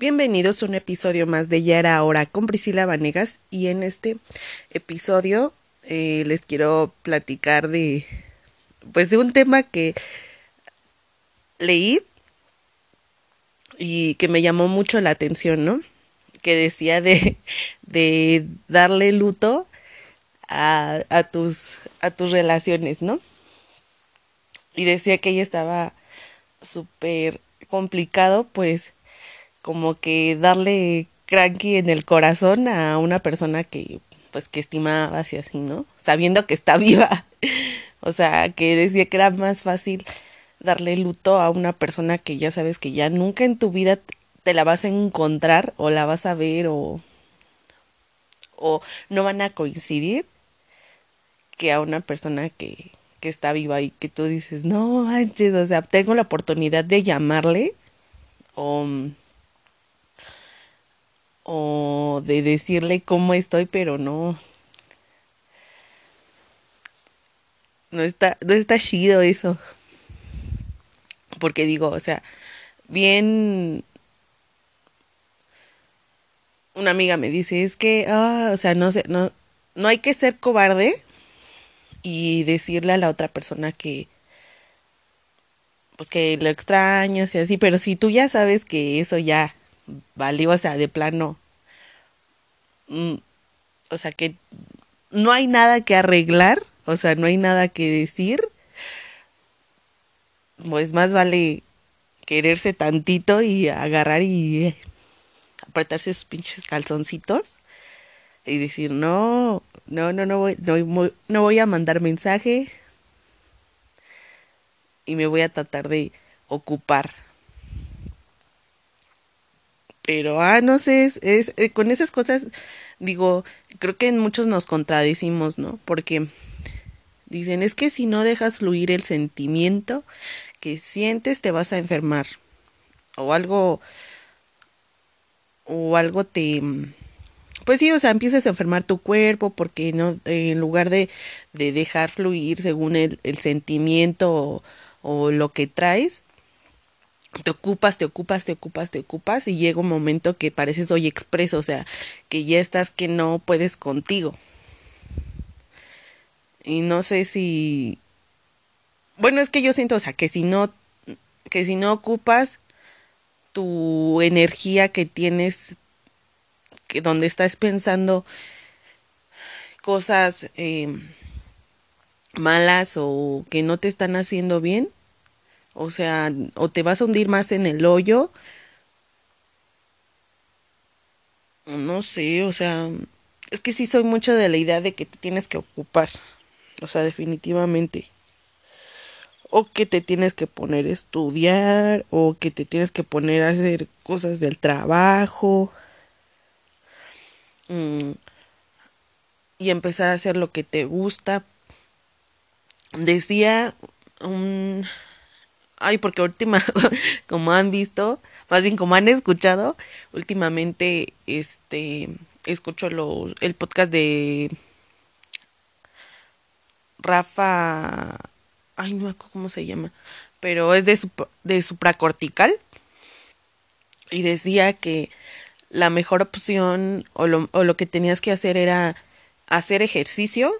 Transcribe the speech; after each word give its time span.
Bienvenidos 0.00 0.62
a 0.62 0.66
un 0.66 0.76
episodio 0.76 1.26
más 1.26 1.48
de 1.48 1.64
Ya 1.64 1.80
era 1.80 2.00
hora 2.04 2.24
con 2.24 2.46
Priscila 2.46 2.86
Vanegas 2.86 3.40
y 3.50 3.66
en 3.66 3.82
este 3.82 4.16
episodio 4.70 5.52
eh, 5.82 6.22
les 6.24 6.42
quiero 6.42 6.94
platicar 7.02 7.66
de 7.66 8.06
pues 8.92 9.10
de 9.10 9.18
un 9.18 9.32
tema 9.32 9.64
que 9.64 9.96
leí 11.58 12.00
y 13.76 14.14
que 14.14 14.28
me 14.28 14.40
llamó 14.40 14.68
mucho 14.68 15.00
la 15.00 15.10
atención, 15.10 15.64
¿no? 15.64 15.80
Que 16.42 16.54
decía 16.54 17.00
de, 17.00 17.36
de 17.82 18.46
darle 18.68 19.10
luto 19.10 19.66
a, 20.46 21.00
a 21.08 21.24
tus 21.24 21.76
a 22.00 22.12
tus 22.12 22.30
relaciones, 22.30 23.02
¿no? 23.02 23.18
Y 24.76 24.84
decía 24.84 25.18
que 25.18 25.30
ella 25.30 25.42
estaba 25.42 25.92
súper 26.62 27.40
complicado, 27.68 28.44
pues 28.44 28.92
como 29.62 29.98
que 29.98 30.36
darle 30.40 31.06
cranky 31.26 31.76
en 31.76 31.90
el 31.90 32.04
corazón 32.04 32.68
a 32.68 32.98
una 32.98 33.18
persona 33.20 33.64
que 33.64 34.00
pues 34.30 34.48
que 34.48 34.60
estimaba 34.60 35.18
así 35.18 35.36
así, 35.36 35.58
¿no? 35.58 35.86
Sabiendo 36.00 36.46
que 36.46 36.54
está 36.54 36.76
viva. 36.78 37.26
o 38.00 38.12
sea, 38.12 38.48
que 38.50 38.76
decía 38.76 39.06
que 39.06 39.16
era 39.16 39.30
más 39.30 39.62
fácil 39.62 40.04
darle 40.60 40.96
luto 40.96 41.40
a 41.40 41.50
una 41.50 41.72
persona 41.72 42.18
que 42.18 42.38
ya 42.38 42.50
sabes 42.50 42.78
que 42.78 42.92
ya 42.92 43.10
nunca 43.10 43.44
en 43.44 43.58
tu 43.58 43.70
vida 43.70 43.98
te 44.42 44.54
la 44.54 44.64
vas 44.64 44.84
a 44.84 44.88
encontrar 44.88 45.74
o 45.76 45.90
la 45.90 46.06
vas 46.06 46.26
a 46.26 46.34
ver 46.34 46.68
o 46.68 47.00
o 48.56 48.80
no 49.08 49.22
van 49.22 49.40
a 49.40 49.50
coincidir 49.50 50.26
que 51.56 51.72
a 51.72 51.80
una 51.80 52.00
persona 52.00 52.48
que 52.50 52.90
que 53.20 53.28
está 53.28 53.52
viva 53.52 53.80
y 53.80 53.90
que 53.90 54.08
tú 54.08 54.24
dices, 54.24 54.64
"No, 54.64 55.04
manches, 55.04 55.52
o 55.54 55.66
sea, 55.66 55.82
tengo 55.82 56.14
la 56.14 56.22
oportunidad 56.22 56.84
de 56.84 57.02
llamarle 57.02 57.74
o 58.54 58.86
o 61.50 62.22
de 62.26 62.42
decirle 62.42 63.00
cómo 63.00 63.32
estoy, 63.32 63.64
pero 63.64 63.96
no. 63.96 64.38
No 67.90 68.02
está, 68.02 68.36
no 68.46 68.52
está 68.52 68.78
chido 68.78 69.22
eso. 69.22 69.56
Porque 71.40 71.64
digo, 71.64 71.88
o 71.88 72.00
sea, 72.00 72.22
bien. 72.88 73.82
Una 76.74 76.90
amiga 76.90 77.16
me 77.16 77.30
dice, 77.30 77.64
es 77.64 77.76
que, 77.76 78.04
ah, 78.08 78.50
o 78.52 78.56
sea, 78.58 78.74
no 78.74 78.90
no, 79.08 79.32
no 79.74 79.88
hay 79.88 79.98
que 79.98 80.12
ser 80.12 80.38
cobarde 80.38 80.92
y 82.02 82.44
decirle 82.44 82.92
a 82.92 82.98
la 82.98 83.08
otra 83.08 83.28
persona 83.28 83.72
que, 83.72 84.08
pues 85.96 86.10
que 86.10 86.36
lo 86.36 86.50
extrañas 86.50 87.34
y 87.34 87.38
así, 87.38 87.56
pero 87.56 87.78
si 87.78 87.96
tú 87.96 88.10
ya 88.10 88.28
sabes 88.28 88.64
que 88.66 89.00
eso 89.00 89.18
ya 89.18 89.54
valió, 90.14 90.50
o 90.50 90.58
sea, 90.58 90.76
de 90.76 90.88
plano. 90.88 91.36
Mm, 92.88 93.14
o 93.90 93.98
sea, 93.98 94.12
que 94.12 94.34
no 95.10 95.32
hay 95.32 95.46
nada 95.46 95.80
que 95.82 95.96
arreglar, 95.96 96.62
o 96.84 96.96
sea, 96.96 97.14
no 97.14 97.26
hay 97.26 97.36
nada 97.36 97.68
que 97.68 97.90
decir. 97.90 98.48
Pues 100.68 100.92
más 100.92 101.12
vale 101.12 101.62
quererse 102.26 102.72
tantito 102.72 103.42
y 103.42 103.68
agarrar 103.68 104.22
y 104.22 104.66
eh, 104.66 104.76
apretarse 105.66 106.12
sus 106.12 106.24
pinches 106.24 106.66
calzoncitos 106.66 107.54
y 108.44 108.58
decir, 108.58 108.90
no, 108.90 109.62
no, 109.86 110.12
no, 110.12 110.26
no 110.26 110.38
voy, 110.38 110.56
no, 110.58 111.10
no 111.28 111.42
voy 111.42 111.58
a 111.58 111.66
mandar 111.66 112.00
mensaje 112.00 112.70
y 115.06 115.16
me 115.16 115.26
voy 115.26 115.40
a 115.40 115.48
tratar 115.48 115.88
de 115.88 116.12
ocupar 116.48 117.14
pero, 120.08 120.40
ah, 120.40 120.62
no 120.62 120.78
sé, 120.78 121.04
es, 121.20 121.52
eh, 121.58 121.68
con 121.68 121.90
esas 121.90 122.10
cosas, 122.10 122.46
digo, 122.98 123.44
creo 123.78 123.98
que 123.98 124.08
en 124.08 124.18
muchos 124.18 124.46
nos 124.46 124.64
contradecimos, 124.64 125.58
¿no? 125.58 125.78
Porque 125.84 126.28
dicen, 127.26 127.62
es 127.62 127.74
que 127.74 127.90
si 127.90 128.06
no 128.06 128.24
dejas 128.24 128.60
fluir 128.60 128.90
el 128.90 129.02
sentimiento 129.02 130.04
que 130.60 130.78
sientes, 130.78 131.42
te 131.42 131.50
vas 131.50 131.74
a 131.74 131.78
enfermar. 131.78 132.26
O 133.18 133.34
algo, 133.34 133.82
o 135.66 135.98
algo 135.98 136.24
te, 136.24 136.62
pues 137.66 137.78
sí, 137.80 137.92
o 137.92 137.98
sea, 137.98 138.10
empiezas 138.10 138.46
a 138.46 138.48
enfermar 138.48 138.84
tu 138.84 138.96
cuerpo 138.96 139.50
porque 139.50 139.92
no, 139.92 140.18
en 140.24 140.58
lugar 140.58 140.88
de, 140.88 141.10
de 141.52 141.70
dejar 141.72 142.08
fluir 142.08 142.62
según 142.62 142.96
el, 142.96 143.20
el 143.24 143.36
sentimiento 143.40 144.32
o, 144.34 144.62
o 145.02 145.30
lo 145.32 145.50
que 145.50 145.66
traes, 145.66 146.22
te 147.44 147.50
ocupas, 147.50 147.98
te 147.98 148.04
ocupas, 148.04 148.44
te 148.44 148.52
ocupas, 148.52 148.90
te 148.90 148.98
ocupas 149.00 149.48
y 149.48 149.56
llega 149.56 149.80
un 149.80 149.88
momento 149.88 150.36
que 150.36 150.50
pareces 150.50 150.90
hoy 150.90 151.06
expreso, 151.06 151.58
o 151.58 151.62
sea, 151.62 151.86
que 152.28 152.44
ya 152.44 152.58
estás 152.58 152.90
que 152.90 153.08
no 153.08 153.40
puedes 153.44 153.76
contigo. 153.76 154.36
Y 156.64 156.80
no 156.80 157.02
sé 157.02 157.24
si 157.24 157.98
bueno, 159.18 159.40
es 159.40 159.50
que 159.50 159.62
yo 159.62 159.72
siento, 159.72 159.96
o 159.96 160.00
sea, 160.00 160.12
que 160.12 160.28
si 160.28 160.44
no 160.44 160.72
que 161.50 161.64
si 161.64 161.76
no 161.76 161.92
ocupas 161.92 162.58
tu 163.52 164.20
energía 164.22 164.88
que 164.90 165.06
tienes 165.06 165.74
que 166.86 167.00
donde 167.00 167.26
estás 167.26 167.56
pensando 167.56 168.24
cosas 169.82 170.50
eh, 170.56 171.00
malas 172.34 172.92
o 172.96 173.44
que 173.50 173.62
no 173.62 173.78
te 173.78 173.88
están 173.88 174.14
haciendo 174.16 174.60
bien, 174.60 174.90
o 175.74 175.90
sea, 175.90 176.32
o 176.56 176.68
te 176.70 176.82
vas 176.82 177.00
a 177.00 177.04
hundir 177.04 177.28
más 177.28 177.52
en 177.52 177.66
el 177.66 177.84
hoyo. 177.86 178.32
No 181.66 182.02
sé, 182.02 182.44
o 182.44 182.52
sea, 182.52 182.90
es 183.50 183.60
que 183.60 183.72
sí 183.72 183.86
soy 183.86 184.02
mucho 184.04 184.34
de 184.34 184.48
la 184.48 184.56
idea 184.56 184.80
de 184.80 184.94
que 184.94 185.06
te 185.06 185.18
tienes 185.18 185.48
que 185.48 185.58
ocupar. 185.58 186.08
O 186.82 186.86
sea, 186.88 187.02
definitivamente. 187.02 188.08
O 189.50 189.64
que 189.64 189.86
te 189.86 190.00
tienes 190.00 190.34
que 190.34 190.46
poner 190.46 190.86
a 190.86 190.90
estudiar, 190.90 192.04
o 192.10 192.36
que 192.38 192.50
te 192.50 192.64
tienes 192.64 192.90
que 192.90 193.02
poner 193.04 193.42
a 193.42 193.50
hacer 193.50 193.88
cosas 194.02 194.40
del 194.40 194.58
trabajo. 194.58 195.72
Mm, 197.68 198.12
y 199.58 199.70
empezar 199.70 200.08
a 200.08 200.14
hacer 200.14 200.36
lo 200.36 200.52
que 200.52 200.64
te 200.64 200.84
gusta. 200.84 201.44
Decía 202.92 203.74
un 204.20 204.86
ay, 205.80 205.98
porque 205.98 206.22
última, 206.22 206.62
como 207.26 207.52
han 207.52 207.70
visto, 207.70 208.20
más 208.50 208.62
bien 208.62 208.76
como 208.76 208.94
han 208.94 209.08
escuchado, 209.08 209.76
últimamente, 210.12 211.14
este, 211.26 212.08
escucho 212.44 212.88
el 212.88 213.54
podcast 213.54 213.90
de 213.90 214.50
Rafa, 216.98 218.16
ay, 218.76 218.94
no 218.94 219.04
me 219.04 219.10
acuerdo 219.10 219.32
cómo 219.32 219.50
se 219.50 219.66
llama, 219.66 219.92
pero 220.40 220.74
es 220.74 220.84
de, 220.84 220.98
de 221.44 221.62
supracortical, 221.62 222.52
y 224.10 224.22
decía 224.22 224.72
que 224.72 225.10
la 225.70 225.90
mejor 225.90 226.22
opción 226.22 227.08
o 227.12 227.26
lo, 227.26 227.48
o 227.52 227.64
lo 227.64 227.76
que 227.76 227.86
tenías 227.86 228.20
que 228.20 228.32
hacer 228.32 228.56
era 228.56 228.96
hacer 229.48 229.82
ejercicio, 229.82 230.52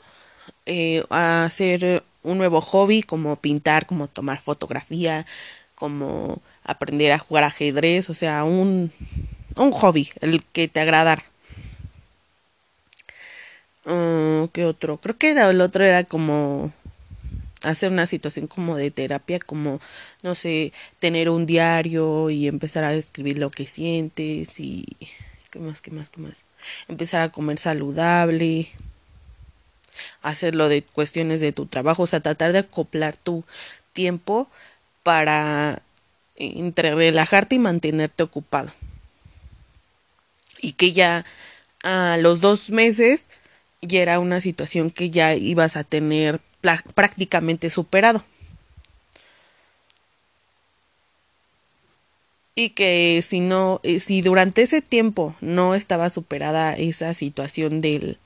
eh, 0.67 1.05
hacer 1.11 2.05
un 2.23 2.39
nuevo 2.39 2.61
hobby 2.61 3.03
como 3.03 3.37
pintar, 3.37 3.87
como 3.87 4.09
tomar 4.09 4.41
fotografía, 4.41 5.27
como 5.75 6.41
aprender 6.65 7.13
a 7.13 7.19
jugar 7.19 7.45
ajedrez, 7.45 8.11
o 8.11 8.15
sea, 8.15 8.45
un, 8.45 8.93
un 9.57 9.73
hobby, 9.73 10.11
el 10.21 10.45
que 10.45 10.69
te 10.69 10.81
agradara. 10.81 11.25
Uh, 13.85 14.49
¿Qué 14.53 14.65
otro? 14.65 14.99
Creo 14.99 15.17
que 15.17 15.31
era, 15.31 15.49
el 15.49 15.61
otro 15.61 15.85
era 15.85 16.05
como 16.05 16.73
hacer 17.63 17.91
una 17.91 18.07
situación 18.07 18.47
como 18.47 18.77
de 18.77 18.91
terapia, 18.91 19.39
como, 19.39 19.81
no 20.23 20.35
sé, 20.35 20.73
tener 20.99 21.31
un 21.31 21.47
diario 21.47 22.31
y 22.31 22.47
empezar 22.47 22.85
a 22.85 22.95
escribir 22.95 23.39
lo 23.39 23.51
que 23.51 23.67
sientes 23.67 24.61
y... 24.61 24.85
¿Qué 25.51 25.59
más? 25.59 25.81
¿Qué 25.81 25.91
más? 25.91 26.11
¿Qué 26.11 26.21
más? 26.21 26.35
Empezar 26.89 27.23
a 27.23 27.31
comer 27.31 27.59
saludable 27.59 28.69
hacerlo 30.23 30.69
de 30.69 30.83
cuestiones 30.83 31.41
de 31.41 31.53
tu 31.53 31.67
trabajo, 31.67 32.05
o 32.05 32.07
sea, 32.07 32.21
tratar 32.21 32.53
de 32.53 32.61
acoplar 32.61 33.17
tu 33.17 33.45
tiempo 33.93 34.49
para 35.03 35.83
entre 36.37 36.95
relajarte 36.95 37.57
y 37.57 37.59
mantenerte 37.59 38.23
ocupado. 38.23 38.71
Y 40.61 40.73
que 40.73 40.93
ya 40.93 41.25
a 41.83 42.17
los 42.19 42.41
dos 42.41 42.71
meses 42.71 43.25
ya 43.81 44.01
era 44.01 44.19
una 44.19 44.41
situación 44.41 44.91
que 44.91 45.11
ya 45.11 45.35
ibas 45.35 45.77
a 45.77 45.85
tener 45.85 46.41
prácticamente 46.95 47.71
superado. 47.71 48.25
Y 52.55 52.71
que 52.71 53.23
si 53.23 53.39
no, 53.39 53.81
eh, 53.85 54.01
si 54.01 54.21
durante 54.21 54.63
ese 54.63 54.83
tiempo 54.83 55.37
no 55.41 55.77
estaba 55.77 56.11
superada 56.11 56.75
esa 56.75 57.15
situación 57.15 57.81
del, 57.81 58.19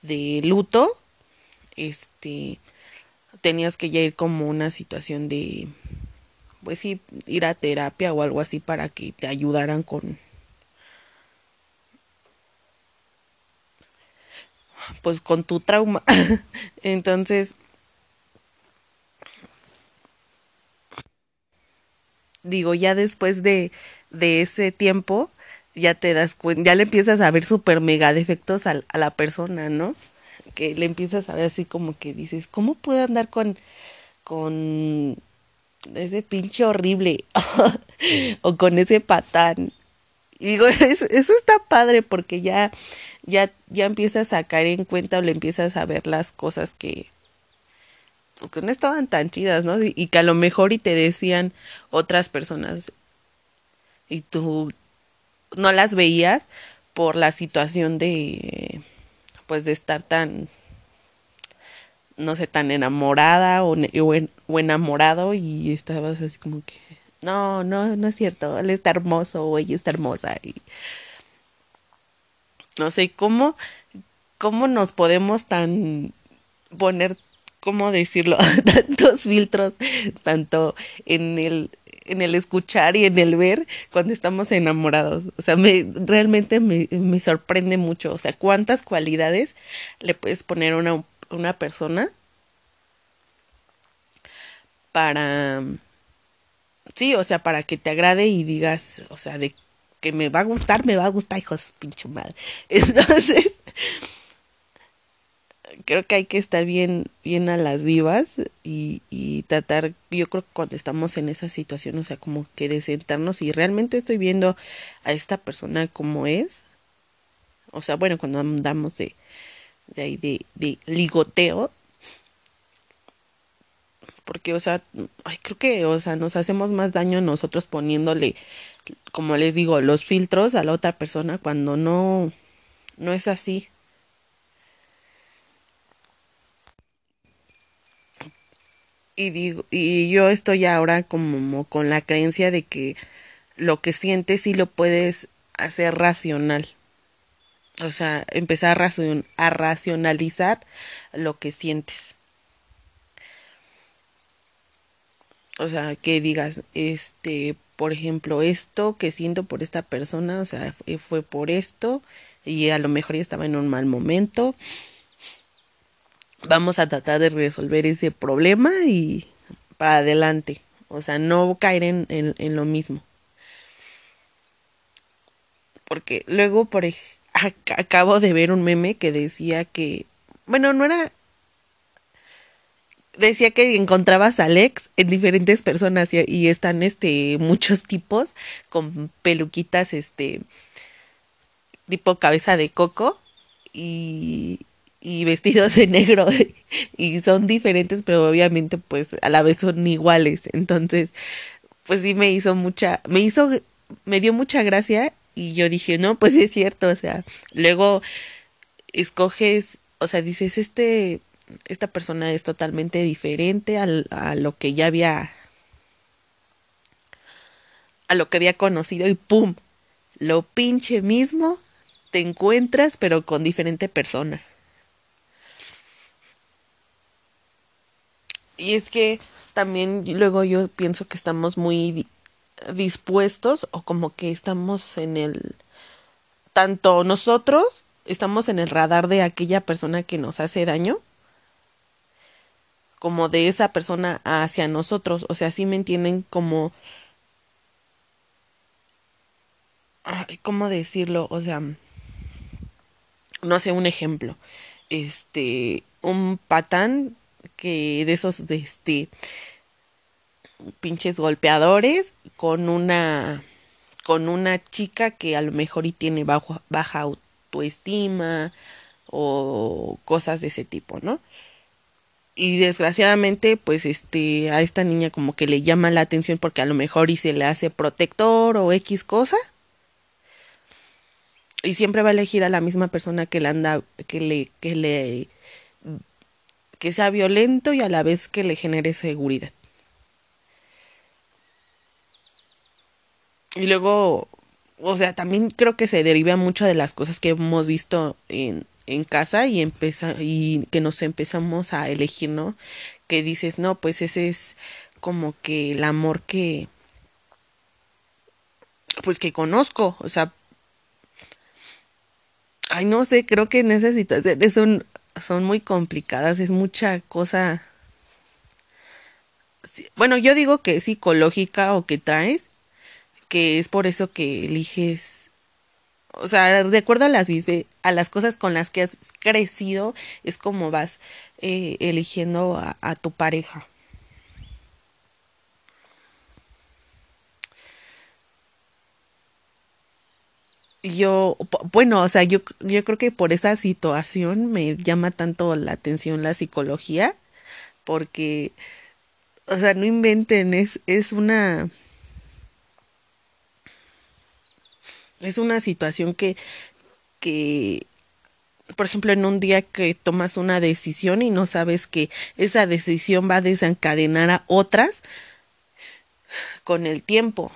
de 0.00 0.40
luto, 0.42 0.90
este, 1.76 2.58
tenías 3.42 3.76
que 3.76 3.90
ya 3.90 4.00
ir 4.00 4.14
como 4.16 4.46
una 4.46 4.70
situación 4.70 5.28
de, 5.28 5.68
pues 6.64 6.78
sí, 6.80 7.00
ir 7.26 7.46
a 7.46 7.54
terapia 7.54 8.12
o 8.14 8.22
algo 8.22 8.40
así 8.40 8.60
para 8.60 8.88
que 8.88 9.12
te 9.12 9.26
ayudaran 9.28 9.82
con, 9.82 10.18
pues 15.02 15.20
con 15.20 15.44
tu 15.44 15.60
trauma. 15.60 16.02
Entonces, 16.82 17.54
digo, 22.42 22.74
ya 22.74 22.94
después 22.94 23.42
de, 23.42 23.72
de 24.10 24.42
ese 24.42 24.72
tiempo, 24.72 25.30
ya 25.74 25.94
te 25.94 26.12
das 26.14 26.34
cuenta, 26.34 26.62
ya 26.62 26.74
le 26.74 26.84
empiezas 26.84 27.20
a 27.20 27.30
ver 27.30 27.44
súper 27.44 27.80
mega 27.80 28.12
defectos 28.12 28.66
a 28.66 28.82
la 28.92 29.10
persona, 29.10 29.68
¿no? 29.70 29.94
Que 30.52 30.74
le 30.74 30.86
empiezas 30.86 31.28
a 31.28 31.34
ver 31.34 31.46
así 31.46 31.64
como 31.64 31.96
que 31.98 32.12
dices, 32.12 32.46
¿cómo 32.46 32.74
puedo 32.74 33.02
andar 33.02 33.28
con, 33.28 33.56
con 34.22 35.16
ese 35.94 36.22
pinche 36.22 36.64
horrible? 36.64 37.24
o 38.42 38.56
con 38.56 38.78
ese 38.78 39.00
patán. 39.00 39.72
Y 40.38 40.46
digo, 40.46 40.66
eso, 40.80 41.06
está 41.10 41.54
padre 41.68 42.02
porque 42.02 42.42
ya, 42.42 42.70
ya, 43.24 43.50
ya 43.68 43.86
empiezas 43.86 44.32
a 44.32 44.44
caer 44.44 44.66
en 44.66 44.84
cuenta 44.84 45.18
o 45.18 45.22
le 45.22 45.32
empiezas 45.32 45.76
a 45.76 45.86
ver 45.86 46.06
las 46.06 46.32
cosas 46.32 46.74
que, 46.74 47.06
pues, 48.38 48.50
que 48.50 48.62
no 48.62 48.70
estaban 48.70 49.06
tan 49.06 49.30
chidas, 49.30 49.64
¿no? 49.64 49.76
Y 49.82 50.08
que 50.08 50.18
a 50.18 50.22
lo 50.22 50.34
mejor 50.34 50.72
y 50.72 50.78
te 50.78 50.94
decían 50.94 51.52
otras 51.90 52.28
personas 52.28 52.92
y 54.08 54.20
tú 54.20 54.72
no 55.56 55.72
las 55.72 55.94
veías 55.94 56.44
por 56.92 57.16
la 57.16 57.32
situación 57.32 57.98
de, 57.98 58.82
pues 59.46 59.64
de 59.64 59.72
estar 59.72 60.02
tan, 60.02 60.48
no 62.16 62.36
sé, 62.36 62.46
tan 62.46 62.70
enamorada 62.70 63.64
o, 63.64 63.76
enamorado 64.58 65.34
y 65.34 65.72
estabas 65.72 66.20
así 66.20 66.38
como 66.38 66.62
que, 66.64 66.74
no, 67.22 67.64
no, 67.64 67.96
no 67.96 68.08
es 68.08 68.16
cierto, 68.16 68.58
él 68.58 68.70
está 68.70 68.90
hermoso 68.90 69.46
o 69.46 69.58
ella 69.58 69.74
está 69.76 69.90
hermosa 69.90 70.36
y 70.42 70.54
no 72.78 72.90
sé 72.90 73.10
cómo, 73.10 73.56
cómo 74.38 74.66
nos 74.68 74.92
podemos 74.92 75.46
tan 75.46 76.12
poner, 76.76 77.16
cómo 77.60 77.92
decirlo, 77.92 78.36
tantos 78.64 79.22
filtros, 79.22 79.74
tanto 80.22 80.74
en 81.06 81.38
el 81.38 81.70
en 82.04 82.22
el 82.22 82.34
escuchar 82.34 82.96
y 82.96 83.06
en 83.06 83.18
el 83.18 83.36
ver 83.36 83.66
cuando 83.90 84.12
estamos 84.12 84.52
enamorados. 84.52 85.28
O 85.36 85.42
sea, 85.42 85.56
me 85.56 85.86
realmente 85.94 86.60
me, 86.60 86.88
me 86.90 87.20
sorprende 87.20 87.76
mucho. 87.76 88.12
O 88.12 88.18
sea, 88.18 88.32
cuántas 88.32 88.82
cualidades 88.82 89.54
le 90.00 90.14
puedes 90.14 90.42
poner 90.42 90.74
a 90.74 90.78
una, 90.78 91.04
una 91.30 91.54
persona 91.58 92.10
para 94.92 95.62
sí, 96.94 97.14
o 97.14 97.24
sea, 97.24 97.42
para 97.42 97.62
que 97.62 97.76
te 97.76 97.90
agrade 97.90 98.26
y 98.26 98.44
digas, 98.44 99.02
o 99.08 99.16
sea, 99.16 99.38
de 99.38 99.54
que 100.00 100.12
me 100.12 100.28
va 100.28 100.40
a 100.40 100.44
gustar, 100.44 100.84
me 100.84 100.96
va 100.96 101.06
a 101.06 101.08
gustar, 101.08 101.38
hijos, 101.38 101.72
pinche 101.78 102.08
madre. 102.08 102.34
Entonces, 102.68 103.52
creo 105.84 106.04
que 106.06 106.14
hay 106.16 106.24
que 106.26 106.38
estar 106.38 106.64
bien, 106.64 107.06
bien 107.24 107.48
a 107.48 107.56
las 107.56 107.84
vivas 107.84 108.36
y, 108.62 109.02
y 109.10 109.42
tratar, 109.44 109.92
yo 110.10 110.26
creo 110.28 110.42
que 110.42 110.48
cuando 110.52 110.76
estamos 110.76 111.16
en 111.16 111.28
esa 111.28 111.48
situación, 111.48 111.98
o 111.98 112.04
sea, 112.04 112.16
como 112.16 112.46
que 112.54 112.68
de 112.68 112.80
sentarnos 112.80 113.42
y 113.42 113.52
realmente 113.52 113.96
estoy 113.96 114.18
viendo 114.18 114.56
a 115.04 115.12
esta 115.12 115.36
persona 115.38 115.88
como 115.88 116.26
es. 116.26 116.62
O 117.72 117.82
sea, 117.82 117.96
bueno, 117.96 118.18
cuando 118.18 118.38
andamos 118.40 118.96
de, 118.96 119.14
de 119.88 120.02
ahí 120.02 120.16
de, 120.16 120.46
de 120.54 120.78
ligoteo, 120.86 121.72
porque, 124.24 124.54
o 124.54 124.60
sea, 124.60 124.82
ay, 125.24 125.36
creo 125.42 125.58
que, 125.58 125.84
o 125.86 126.00
sea, 126.00 126.16
nos 126.16 126.36
hacemos 126.36 126.70
más 126.70 126.92
daño 126.92 127.20
nosotros 127.20 127.66
poniéndole, 127.66 128.36
como 129.12 129.36
les 129.36 129.54
digo, 129.54 129.80
los 129.80 130.04
filtros 130.04 130.54
a 130.54 130.64
la 130.64 130.72
otra 130.72 130.92
persona 130.98 131.38
cuando 131.38 131.76
no, 131.76 132.32
no 132.98 133.12
es 133.12 133.28
así. 133.28 133.68
Y 139.16 139.30
digo, 139.30 139.64
y 139.70 140.10
yo 140.10 140.28
estoy 140.30 140.64
ahora 140.64 141.04
como 141.04 141.64
con 141.64 141.90
la 141.90 142.00
creencia 142.00 142.50
de 142.50 142.62
que 142.62 142.96
lo 143.56 143.80
que 143.80 143.92
sientes 143.92 144.42
sí 144.42 144.54
lo 144.54 144.66
puedes 144.66 145.28
hacer 145.58 145.94
racional. 145.96 146.68
O 147.82 147.90
sea, 147.90 148.24
empezar 148.30 148.72
a, 148.72 148.74
racion 148.74 149.24
a 149.36 149.50
racionalizar 149.50 150.60
lo 151.12 151.38
que 151.38 151.52
sientes. 151.52 152.14
o 155.58 155.68
sea, 155.68 155.96
que 155.96 156.20
digas, 156.20 156.62
este, 156.74 157.56
por 157.76 157.92
ejemplo, 157.92 158.42
esto 158.42 158.96
que 158.96 159.12
siento 159.12 159.44
por 159.44 159.62
esta 159.62 159.82
persona, 159.82 160.40
o 160.40 160.46
sea, 160.46 160.72
fue, 160.98 161.22
por 161.22 161.50
esto 161.50 162.02
y 162.44 162.70
a 162.70 162.78
lo 162.78 162.88
mejor 162.88 163.16
ya 163.16 163.22
estaba 163.22 163.46
en 163.46 163.56
un 163.56 163.68
mal 163.68 163.86
momento. 163.86 164.54
Vamos 166.48 166.78
a 166.78 166.88
tratar 166.88 167.20
de 167.20 167.30
resolver 167.30 167.86
ese 167.86 168.10
problema 168.10 168.70
y 168.86 169.26
para 169.76 169.98
adelante. 169.98 170.60
O 170.88 171.00
sea, 171.02 171.18
no 171.18 171.56
caer 171.58 171.82
en, 171.82 172.06
en, 172.08 172.56
lo 172.56 172.64
mismo. 172.64 173.02
Porque 175.84 176.24
luego, 176.26 176.64
por 176.66 176.84
ej 176.84 176.96
acabo 177.76 178.20
de 178.20 178.32
ver 178.32 178.52
un 178.52 178.62
meme 178.62 178.94
que 178.94 179.10
decía 179.10 179.64
que, 179.64 180.06
bueno, 180.46 180.72
no 180.72 180.84
era 180.84 181.12
decía 183.16 183.50
que 183.50 183.76
encontrabas 183.76 184.40
a 184.40 184.44
Alex 184.44 184.90
en 184.96 185.08
diferentes 185.08 185.62
personas 185.62 186.14
y, 186.14 186.24
y, 186.26 186.48
están 186.48 186.82
este 186.82 187.38
muchos 187.38 187.82
tipos 187.82 188.34
con 188.68 189.10
peluquitas 189.22 189.92
este 189.92 190.40
tipo 191.88 192.16
cabeza 192.16 192.56
de 192.56 192.70
coco 192.70 193.18
y, 193.72 194.60
y 195.04 195.24
vestidos 195.26 195.74
de 195.76 195.86
negro 195.86 196.26
y 196.96 197.20
son 197.20 197.46
diferentes 197.46 198.02
pero 198.02 198.28
obviamente 198.28 198.78
pues 198.78 199.14
a 199.22 199.28
la 199.28 199.42
vez 199.42 199.58
son 199.58 199.86
iguales. 199.86 200.40
Entonces 200.52 201.10
pues 201.84 202.02
sí 202.02 202.14
me 202.14 202.32
hizo 202.32 202.56
mucha 202.56 203.00
me 203.06 203.20
hizo 203.20 203.50
me 204.06 204.20
dio 204.20 204.32
mucha 204.32 204.62
gracia 204.64 205.12
y 205.34 205.52
yo 205.52 205.68
dije 205.68 205.98
no 205.98 206.16
pues 206.16 206.34
es 206.36 206.50
cierto 206.50 206.88
o 206.88 206.94
sea 206.96 207.22
luego 207.52 208.02
escoges 208.92 209.78
o 209.98 210.06
sea 210.06 210.22
dices 210.22 210.58
este 210.58 211.20
esta 211.68 211.88
persona 211.88 212.32
es 212.32 212.42
totalmente 212.42 213.02
diferente 213.02 213.76
al, 213.76 214.06
a 214.10 214.34
lo 214.34 214.56
que 214.56 214.72
ya 214.72 214.86
había 214.86 215.32
a 218.08 218.14
lo 218.14 218.30
que 218.30 218.38
había 218.38 218.54
conocido 218.54 219.06
y 219.06 219.14
pum 219.14 219.54
lo 220.18 220.42
pinche 220.42 221.02
mismo 221.02 221.58
te 222.10 222.20
encuentras 222.20 222.96
pero 222.96 223.26
con 223.26 223.44
diferente 223.44 223.90
persona 223.90 224.42
y 228.56 228.74
es 228.74 228.90
que 228.90 229.20
también 229.52 230.04
luego 230.18 230.44
yo 230.44 230.68
pienso 230.68 231.06
que 231.06 231.16
estamos 231.16 231.56
muy 231.56 232.06
dispuestos 232.72 233.68
o 233.70 233.82
como 233.82 234.10
que 234.10 234.30
estamos 234.30 234.98
en 234.98 235.16
el 235.16 235.56
tanto 236.52 237.04
nosotros 237.04 237.64
estamos 238.04 238.48
en 238.48 238.58
el 238.58 238.68
radar 238.68 239.08
de 239.08 239.22
aquella 239.22 239.60
persona 239.60 240.02
que 240.02 240.18
nos 240.18 240.40
hace 240.40 240.64
daño 240.64 241.00
como 243.04 243.28
de 243.28 243.48
esa 243.48 243.70
persona 243.70 244.22
hacia 244.24 244.66
nosotros. 244.66 245.26
O 245.28 245.34
sea, 245.34 245.50
sí 245.50 245.66
me 245.66 245.76
entienden 245.76 246.24
como... 246.30 246.72
¿Cómo 250.40 250.70
decirlo? 250.70 251.26
O 251.28 251.42
sea, 251.42 251.60
no 253.42 253.60
sé, 253.60 253.72
un 253.72 253.84
ejemplo. 253.84 254.38
Este, 254.88 255.82
un 256.00 256.38
patán 256.48 257.14
que 257.56 258.04
de 258.06 258.12
esos, 258.12 258.46
de 258.46 258.56
este, 258.56 259.08
pinches 260.80 261.16
golpeadores 261.16 262.12
con 262.36 262.68
una, 262.68 263.42
con 264.04 264.28
una 264.28 264.62
chica 264.62 265.10
que 265.10 265.36
a 265.36 265.42
lo 265.42 265.52
mejor 265.52 265.86
y 265.86 265.92
tiene 265.92 266.24
bajo, 266.24 266.60
baja 266.68 267.00
autoestima 267.00 268.52
o 269.06 269.98
cosas 270.04 270.40
de 270.40 270.48
ese 270.48 270.64
tipo, 270.64 270.98
¿no? 271.00 271.20
y 272.34 272.58
desgraciadamente 272.58 273.56
pues 273.56 273.86
este 273.86 274.50
a 274.50 274.60
esta 274.60 274.84
niña 274.84 275.10
como 275.10 275.34
que 275.34 275.46
le 275.46 275.62
llama 275.62 275.90
la 275.90 276.00
atención 276.00 276.38
porque 276.38 276.62
a 276.62 276.66
lo 276.66 276.74
mejor 276.74 277.10
y 277.10 277.16
se 277.16 277.32
le 277.32 277.44
hace 277.44 277.70
protector 277.70 278.56
o 278.56 278.72
X 278.72 279.04
cosa 279.04 279.36
y 281.62 281.74
siempre 281.74 282.02
va 282.02 282.08
a 282.08 282.12
elegir 282.12 282.42
a 282.44 282.48
la 282.48 282.60
misma 282.60 282.88
persona 282.88 283.26
que 283.26 283.40
le 283.40 283.48
anda 283.48 283.82
que 284.06 284.20
le 284.20 284.50
que 284.60 284.74
le 284.74 285.28
que 286.84 286.92
sea 286.92 287.08
violento 287.08 287.72
y 287.72 287.80
a 287.80 287.88
la 287.88 288.02
vez 288.02 288.28
que 288.28 288.44
le 288.44 288.56
genere 288.56 288.92
seguridad 288.92 289.52
y 293.56 293.64
luego 293.64 294.28
o 294.78 294.94
sea 294.98 295.14
también 295.14 295.48
creo 295.48 295.78
que 295.78 295.86
se 295.86 296.04
deriva 296.04 296.36
mucho 296.36 296.66
de 296.66 296.74
las 296.74 296.92
cosas 296.92 297.20
que 297.20 297.30
hemos 297.30 297.66
visto 297.66 298.18
en 298.28 298.66
en 298.86 299.04
casa 299.04 299.46
y 299.46 299.72
y 300.18 300.66
que 300.70 300.82
nos 300.82 301.00
empezamos 301.00 301.72
a 301.72 301.88
elegir, 301.88 302.28
¿no? 302.28 302.54
Que 303.06 303.22
dices, 303.22 303.58
no, 303.58 303.76
pues 303.76 304.02
ese 304.02 304.28
es 304.28 304.56
como 305.00 305.34
que 305.40 305.70
el 305.70 305.84
amor 305.84 306.20
que 306.20 306.68
pues 309.02 309.18
que 309.18 309.32
conozco, 309.32 309.96
o 310.00 310.10
sea, 310.10 310.34
ay, 312.68 312.84
no 312.84 313.06
sé, 313.06 313.24
creo 313.24 313.48
que 313.48 313.60
en 313.60 313.70
esas 313.72 313.94
situaciones 313.94 314.52
son, 314.52 314.84
son 315.20 315.44
muy 315.44 315.60
complicadas, 315.60 316.40
es 316.40 316.50
mucha 316.50 317.00
cosa. 317.00 317.62
Bueno, 319.96 320.16
yo 320.16 320.34
digo 320.34 320.58
que 320.58 320.76
es 320.76 320.84
psicológica 320.84 321.74
o 321.74 321.86
que 321.86 321.98
traes, 321.98 322.46
que 323.28 323.58
es 323.58 323.68
por 323.68 323.86
eso 323.86 324.12
que 324.12 324.44
eliges, 324.44 325.30
o 326.12 326.28
sea, 326.28 326.64
de 326.64 326.78
acuerdo 326.78 327.06
a 327.06 327.08
las, 327.08 327.28
a 327.82 327.92
las 327.92 328.08
cosas 328.08 328.36
con 328.36 328.54
las 328.54 328.70
que 328.70 328.82
has 328.82 328.96
crecido, 329.20 329.94
es 330.22 330.38
como 330.38 330.70
vas 330.70 331.00
eh, 331.38 331.76
eligiendo 331.80 332.56
a, 332.56 332.76
a 332.80 332.94
tu 332.94 333.10
pareja. 333.10 333.66
Yo, 340.84 341.38
bueno, 341.72 342.02
o 342.02 342.08
sea, 342.08 342.24
yo, 342.24 342.40
yo 342.60 342.84
creo 342.84 342.98
que 342.98 343.10
por 343.10 343.32
esa 343.32 343.56
situación 343.56 344.52
me 344.52 344.76
llama 344.76 345.10
tanto 345.10 345.56
la 345.56 345.72
atención 345.72 346.22
la 346.22 346.34
psicología, 346.34 347.16
porque, 347.84 348.52
o 349.46 349.56
sea, 349.58 349.74
no 349.74 349.86
inventen, 349.86 350.52
es, 350.52 350.80
es 350.86 351.12
una, 351.12 351.70
es 355.20 355.38
una 355.38 355.60
situación 355.60 356.14
que, 356.14 356.36
que, 357.18 357.86
por 358.76 358.84
ejemplo, 358.84 359.12
en 359.12 359.24
un 359.24 359.40
día 359.40 359.62
que 359.62 359.94
tomas 359.94 360.36
una 360.36 360.60
decisión 360.60 361.22
y 361.22 361.30
no 361.30 361.46
sabes 361.46 361.86
que 361.86 362.10
esa 362.36 362.66
decisión 362.66 363.30
va 363.30 363.36
a 363.36 363.40
desencadenar 363.40 364.30
a 364.30 364.44
otras 364.48 365.02
con 366.62 366.86
el 366.86 367.02
tiempo. 367.02 367.50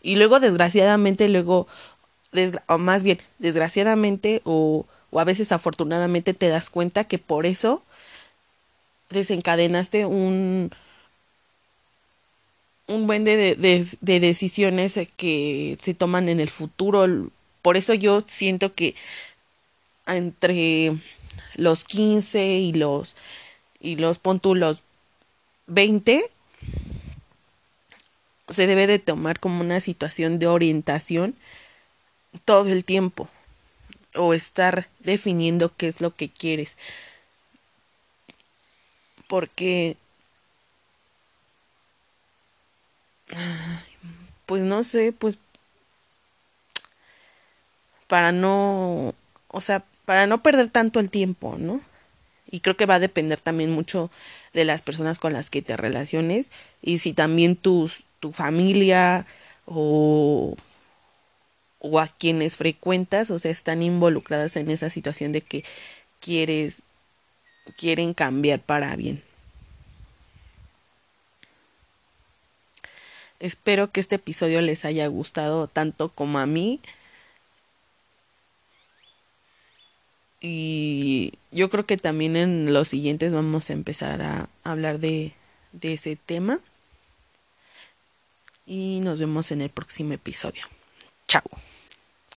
Y 0.00 0.16
luego, 0.16 0.40
desgraciadamente, 0.40 1.28
luego 1.28 1.66
o 2.66 2.78
más 2.78 3.02
bien, 3.02 3.18
desgraciadamente 3.38 4.42
o, 4.44 4.86
o 5.10 5.20
a 5.20 5.24
veces 5.24 5.52
afortunadamente 5.52 6.34
te 6.34 6.48
das 6.48 6.70
cuenta 6.70 7.04
que 7.04 7.18
por 7.18 7.46
eso 7.46 7.82
desencadenaste 9.10 10.06
un 10.06 10.70
un 12.88 13.06
buen 13.06 13.22
de, 13.22 13.54
de, 13.54 13.86
de, 14.00 14.20
decisiones 14.20 14.98
que 15.16 15.78
se 15.80 15.94
toman 15.94 16.28
en 16.28 16.40
el 16.40 16.48
futuro. 16.48 17.30
Por 17.60 17.76
eso 17.76 17.94
yo 17.94 18.24
siento 18.26 18.74
que 18.74 18.94
entre 20.06 20.96
los 21.54 21.84
15 21.84 22.58
y 22.58 22.72
los 22.72 23.14
y 23.80 23.96
los 23.96 24.18
puntos 24.18 24.82
20 25.66 26.24
se 28.48 28.66
debe 28.66 28.86
de 28.86 28.98
tomar 28.98 29.38
como 29.38 29.60
una 29.60 29.80
situación 29.80 30.38
de 30.38 30.46
orientación 30.46 31.36
todo 32.44 32.68
el 32.68 32.84
tiempo 32.84 33.28
o 34.14 34.34
estar 34.34 34.88
definiendo 35.00 35.72
qué 35.76 35.88
es 35.88 36.00
lo 36.00 36.14
que 36.14 36.28
quieres. 36.28 36.76
Porque 39.26 39.96
pues 44.46 44.62
no 44.62 44.84
sé, 44.84 45.12
pues 45.12 45.38
para 48.06 48.32
no, 48.32 49.14
o 49.48 49.60
sea, 49.60 49.84
para 50.04 50.26
no 50.26 50.42
perder 50.42 50.70
tanto 50.70 51.00
el 51.00 51.10
tiempo, 51.10 51.56
¿no? 51.58 51.80
Y 52.50 52.60
creo 52.60 52.76
que 52.76 52.86
va 52.86 52.94
a 52.94 53.00
depender 53.00 53.40
también 53.40 53.70
mucho 53.70 54.10
de 54.54 54.64
las 54.64 54.80
personas 54.82 55.18
con 55.18 55.34
las 55.34 55.50
que 55.50 55.62
te 55.62 55.76
relaciones 55.76 56.50
y 56.82 56.98
si 56.98 57.12
también 57.12 57.56
tus, 57.56 58.04
tu 58.20 58.32
familia 58.32 59.26
o 59.66 60.56
o 61.80 62.00
a 62.00 62.08
quienes 62.08 62.56
frecuentas, 62.56 63.30
o 63.30 63.38
sea, 63.38 63.50
están 63.50 63.82
involucradas 63.82 64.56
en 64.56 64.70
esa 64.70 64.90
situación 64.90 65.32
de 65.32 65.42
que 65.42 65.64
quieres, 66.20 66.82
quieren 67.76 68.14
cambiar 68.14 68.60
para 68.60 68.94
bien. 68.96 69.22
Espero 73.40 73.92
que 73.92 74.00
este 74.00 74.16
episodio 74.16 74.60
les 74.60 74.84
haya 74.84 75.06
gustado 75.06 75.68
tanto 75.68 76.08
como 76.08 76.38
a 76.38 76.46
mí. 76.46 76.80
Y 80.40 81.34
yo 81.50 81.70
creo 81.70 81.86
que 81.86 81.96
también 81.96 82.36
en 82.36 82.72
los 82.72 82.88
siguientes 82.88 83.32
vamos 83.32 83.70
a 83.70 83.74
empezar 83.74 84.22
a 84.22 84.48
hablar 84.64 84.98
de, 84.98 85.34
de 85.72 85.94
ese 85.94 86.16
tema. 86.16 86.58
Y 88.66 89.00
nos 89.02 89.20
vemos 89.20 89.50
en 89.52 89.62
el 89.62 89.70
próximo 89.70 90.12
episodio. 90.14 90.64
Chao. 91.28 91.67